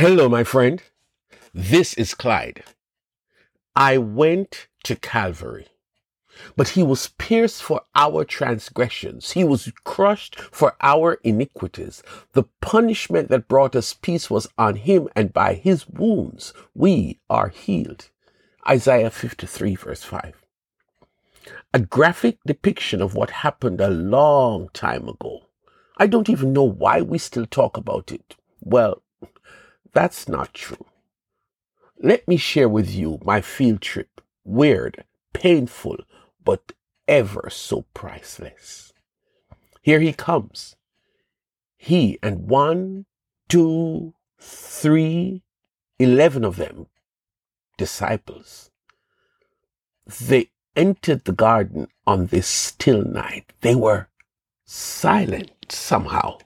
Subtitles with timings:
[0.00, 0.82] Hello, my friend.
[1.52, 2.64] This is Clyde.
[3.76, 5.66] I went to Calvary,
[6.56, 9.32] but he was pierced for our transgressions.
[9.32, 12.02] He was crushed for our iniquities.
[12.32, 17.48] The punishment that brought us peace was on him, and by his wounds we are
[17.48, 18.08] healed.
[18.66, 20.34] Isaiah 53 verse 5.
[21.74, 25.40] A graphic depiction of what happened a long time ago.
[25.98, 28.36] I don't even know why we still talk about it.
[28.62, 29.02] Well,
[29.92, 30.86] that's not true.
[31.98, 34.20] Let me share with you my field trip.
[34.44, 35.98] Weird, painful,
[36.42, 36.72] but
[37.06, 38.92] ever so priceless.
[39.82, 40.76] Here he comes.
[41.76, 43.06] He and one,
[43.48, 45.42] two, three,
[45.98, 46.86] eleven of them
[47.76, 48.70] disciples.
[50.06, 53.52] They entered the garden on this still night.
[53.60, 54.08] They were
[54.64, 56.38] silent somehow.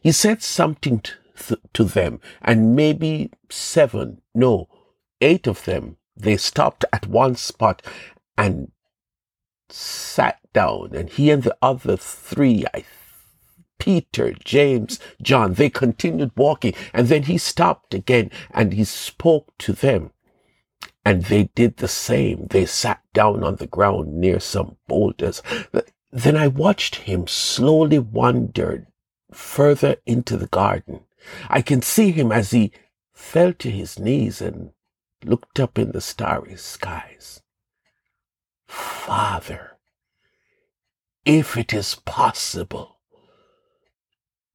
[0.00, 1.12] He said something to,
[1.48, 4.68] th- to them, and maybe seven, no,
[5.20, 7.82] eight of them, they stopped at one spot
[8.36, 8.70] and
[9.68, 10.90] sat down.
[10.94, 12.84] And he and the other three, I
[13.78, 16.74] Peter, James, John, they continued walking.
[16.92, 20.10] And then he stopped again and he spoke to them.
[21.04, 22.46] And they did the same.
[22.50, 25.42] They sat down on the ground near some boulders.
[26.12, 28.86] Then I watched him slowly wander
[29.32, 31.00] further into the garden.
[31.48, 32.72] I can see him as he
[33.12, 34.72] fell to his knees and
[35.24, 37.42] looked up in the starry skies.
[38.66, 39.78] Father,
[41.24, 43.00] if it is possible,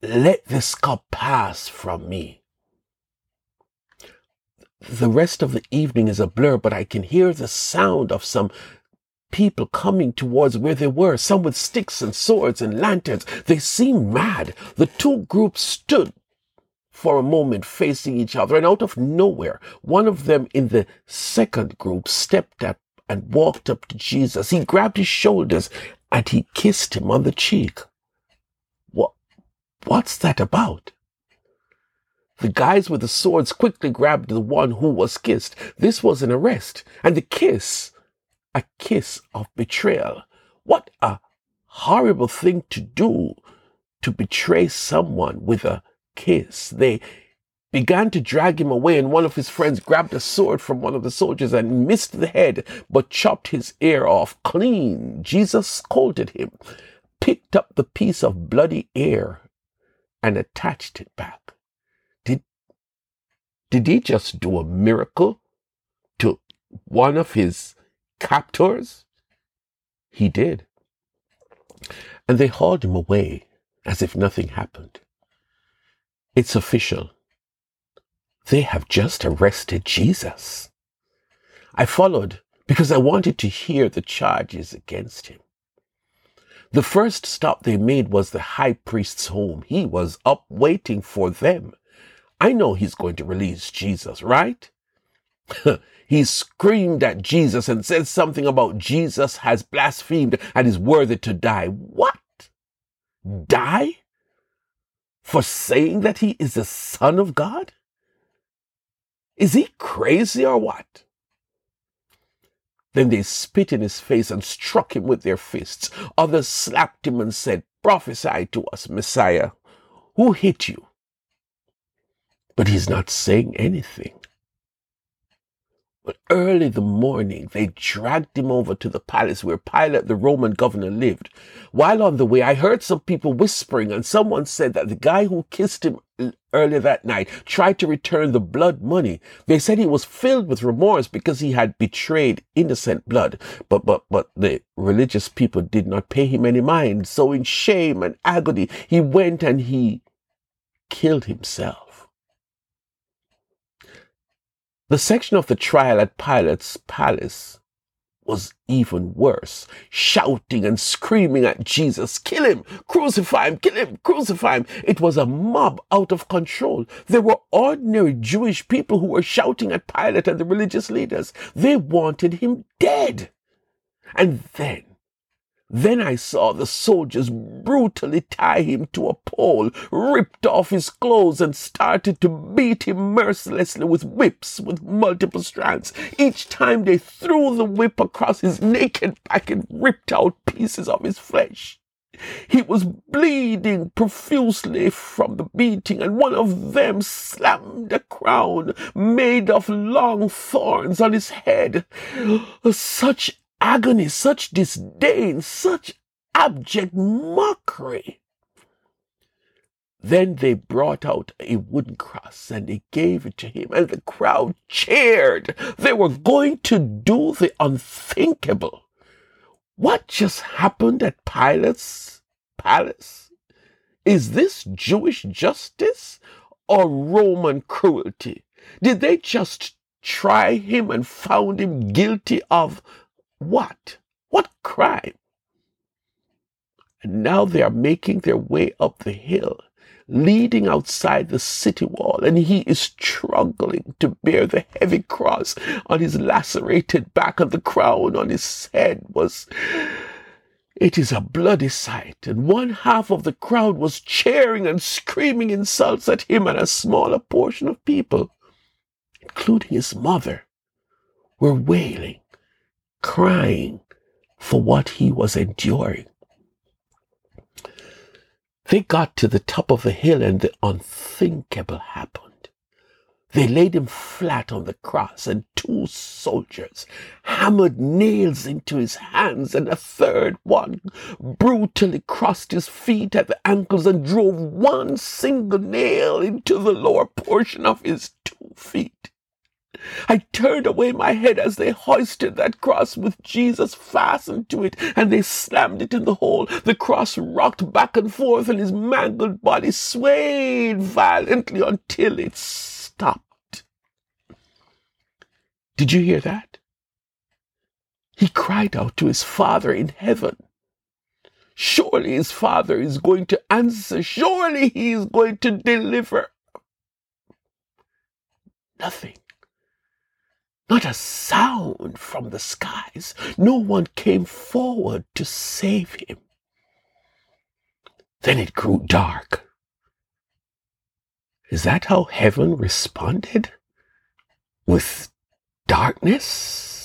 [0.02, 2.44] let this cup pass from me.
[4.88, 8.24] The rest of the evening is a blur, but I can hear the sound of
[8.24, 8.52] some
[9.32, 13.26] people coming towards where they were, some with sticks and swords and lanterns.
[13.46, 14.54] They seemed mad.
[14.76, 16.14] The two groups stood
[16.96, 20.88] for a moment facing each other, and out of nowhere, one of them in the
[21.06, 22.80] second group stepped up
[23.10, 24.50] and walked up to Jesus.
[24.50, 25.70] He grabbed his shoulders
[26.10, 27.82] and he kissed him on the cheek.
[28.92, 29.12] What,
[29.84, 30.94] what's that about?
[32.38, 35.54] The guys with the swords quickly grabbed the one who was kissed.
[35.78, 36.86] This was an arrest.
[37.04, 37.92] And the kiss,
[38.54, 40.24] a kiss of betrayal.
[40.64, 41.20] What a
[41.66, 43.36] horrible thing to do
[44.02, 45.84] to betray someone with a
[46.16, 46.70] kiss.
[46.70, 47.00] They
[47.72, 50.96] began to drag him away, and one of his friends grabbed a sword from one
[50.96, 55.22] of the soldiers and missed the head, but chopped his ear off clean.
[55.22, 56.52] Jesus scolded him,
[57.20, 59.42] picked up the piece of bloody ear,
[60.24, 61.54] and attached it back.
[62.24, 62.44] Did
[63.70, 65.42] did he just do a miracle
[66.20, 66.40] to
[66.86, 67.76] one of his
[68.20, 69.04] captors?
[70.10, 70.66] He did.
[72.28, 73.48] And they hauled him away
[73.86, 75.02] as if nothing happened.
[76.36, 77.12] It's official.
[78.48, 80.70] They have just arrested Jesus.
[81.74, 85.40] I followed because I wanted to hear the charges against him.
[86.72, 89.64] The first stop they made was the high priest's home.
[89.66, 91.72] He was up waiting for them.
[92.42, 94.70] I know he's going to release Jesus, right?
[96.08, 101.34] he screamed at Jesus and said something about Jesus has blasphemed and is worthy to
[101.34, 101.68] die.
[101.68, 102.20] What?
[103.48, 104.00] Die?
[105.26, 107.74] For saying that he is the son of God?
[109.38, 111.04] Is he crazy or what?
[112.94, 115.92] Then they spit in his face and struck him with their fists.
[116.18, 119.52] Others slapped him and said, Prophesy to us, Messiah.
[120.16, 120.78] Who hit you?
[122.58, 124.15] but he's not saying anything.
[126.06, 130.52] But early the morning, they dragged him over to the palace where Pilate, the Roman
[130.52, 131.30] governor, lived.
[131.72, 135.26] While on the way, I heard some people whispering, and someone said that the guy
[135.26, 136.00] who kissed him
[136.54, 139.20] earlier that night tried to return the blood money.
[139.48, 143.42] They said he was filled with remorse because he had betrayed innocent blood.
[143.68, 147.08] But, but, but the religious people did not pay him any mind.
[147.08, 150.02] So in shame and agony, he went and he
[150.90, 151.85] killed himself.
[154.88, 157.60] The section of the trial at Pilate's palace
[158.24, 164.58] was even worse, shouting and screaming at Jesus, kill him, crucify him, kill him, crucify
[164.58, 164.66] him.
[164.84, 166.86] It was a mob out of control.
[167.08, 171.34] There were ordinary Jewish people who were shouting at Pilate and the religious leaders.
[171.56, 173.32] They wanted him dead.
[174.16, 174.84] And then
[175.70, 181.42] then I saw the soldiers brutally tie him to a pole, ripped off his clothes,
[181.42, 185.92] and started to beat him mercilessly with whips with multiple strands.
[186.20, 191.04] Each time they threw the whip across his naked back and ripped out pieces of
[191.04, 191.80] his flesh.
[192.48, 199.50] He was bleeding profusely from the beating, and one of them slammed a crown made
[199.50, 201.86] of long thorns on his head.
[202.72, 205.96] Such agony, such disdain, such
[206.36, 208.22] abject mockery.
[210.00, 214.02] Then they brought out a wooden cross and they gave it to him, and the
[214.02, 215.56] crowd cheered.
[215.80, 218.84] They were going to do the unthinkable.
[219.78, 222.22] What just happened at Pilate's
[222.58, 223.32] palace?
[224.06, 226.20] Is this Jewish justice
[226.68, 228.44] or Roman cruelty?
[228.84, 229.74] Did they just
[230.04, 232.84] try him and found him guilty of
[233.40, 233.98] what?
[234.30, 235.16] What crime?
[237.04, 239.60] And now they are making their way up the hill
[240.08, 245.56] leading outside the city wall, and he is struggling to bear the heavy cross
[245.88, 249.48] on his lacerated back, and the crown on his head was.
[250.76, 255.50] It is a bloody sight, and one half of the crowd was cheering and screaming
[255.50, 258.30] insults at him, and a smaller portion of people,
[259.22, 260.44] including his mother,
[261.40, 262.20] were wailing,
[263.06, 263.80] crying
[264.40, 266.08] for what he was enduring.
[268.66, 272.50] They got to the top of the hill and the unthinkable happened.
[273.32, 276.88] They laid him flat on the cross and two soldiers
[277.24, 280.82] hammered nails into his hands and a third one
[281.20, 287.06] brutally crossed his feet at the ankles and drove one single nail into the lower
[287.06, 289.12] portion of his two feet.
[290.08, 294.76] I turned away my head as they hoisted that cross with Jesus fastened to it,
[294.96, 296.46] and they slammed it in the hole.
[296.64, 303.64] The cross rocked back and forth, and his mangled body swayed violently until it stopped.
[305.78, 306.58] Did you hear that?
[308.18, 310.38] He cried out to his Father in heaven.
[311.54, 314.02] Surely his Father is going to answer.
[314.04, 316.28] Surely he is going to deliver.
[318.80, 319.16] Nothing.
[320.70, 323.14] Not a sound from the skies.
[323.38, 326.18] No one came forward to save him.
[328.22, 329.48] Then it grew dark.
[331.52, 333.52] Is that how heaven responded?
[334.66, 335.12] With
[335.68, 336.85] darkness?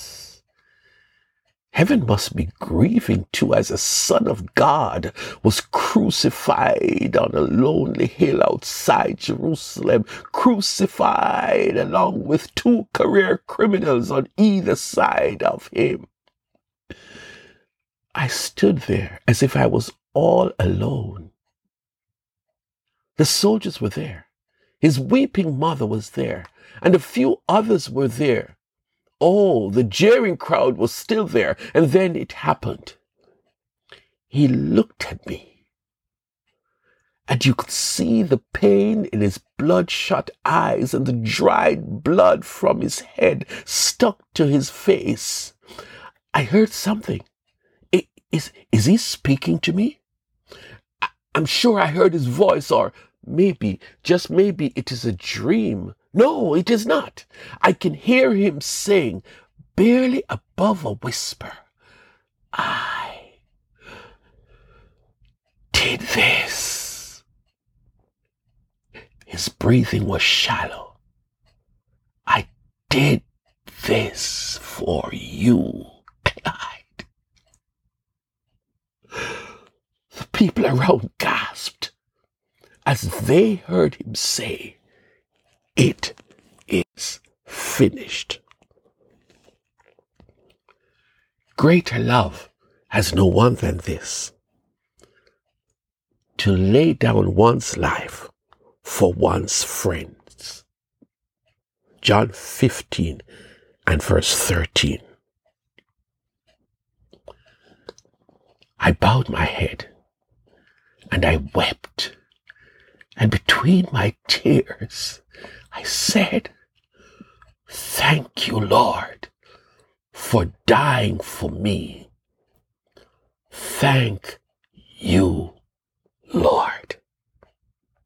[1.73, 8.07] Heaven must be grieving too as a son of God was crucified on a lonely
[8.07, 10.03] hill outside Jerusalem,
[10.33, 16.07] crucified along with two career criminals on either side of him.
[18.13, 21.31] I stood there as if I was all alone.
[23.15, 24.27] The soldiers were there.
[24.79, 26.47] His weeping mother was there,
[26.81, 28.57] and a few others were there
[29.23, 32.95] Oh, the jeering crowd was still there, and then it happened.
[34.27, 35.67] He looked at me,
[37.27, 42.81] and you could see the pain in his bloodshot eyes and the dried blood from
[42.81, 45.53] his head stuck to his face.
[46.33, 47.21] I heard something.
[48.31, 49.99] Is, is he speaking to me?
[51.35, 52.93] I'm sure I heard his voice, or
[53.25, 55.93] maybe, just maybe, it is a dream.
[56.13, 57.25] No, it is not.
[57.61, 59.23] I can hear him saying,
[59.75, 61.53] barely above a whisper,
[62.51, 63.35] I
[65.71, 67.23] did this.
[69.25, 70.97] His breathing was shallow.
[72.27, 72.49] I
[72.89, 73.23] did
[73.87, 75.85] this for you,
[76.25, 77.05] Clyde.
[80.17, 81.91] The people around gasped
[82.85, 84.77] as they heard him say,
[85.75, 86.13] it
[86.67, 88.39] is finished.
[91.57, 92.49] Greater love
[92.89, 94.33] has no one than this
[96.37, 98.27] to lay down one's life
[98.83, 100.63] for one's friends.
[102.01, 103.21] John 15
[103.85, 104.99] and verse 13.
[108.79, 109.87] I bowed my head
[111.11, 112.15] and I wept,
[113.17, 115.21] and between my tears,
[115.73, 116.49] I said,
[117.67, 119.29] Thank you, Lord,
[120.11, 122.09] for dying for me.
[123.49, 124.39] Thank
[124.73, 125.53] you,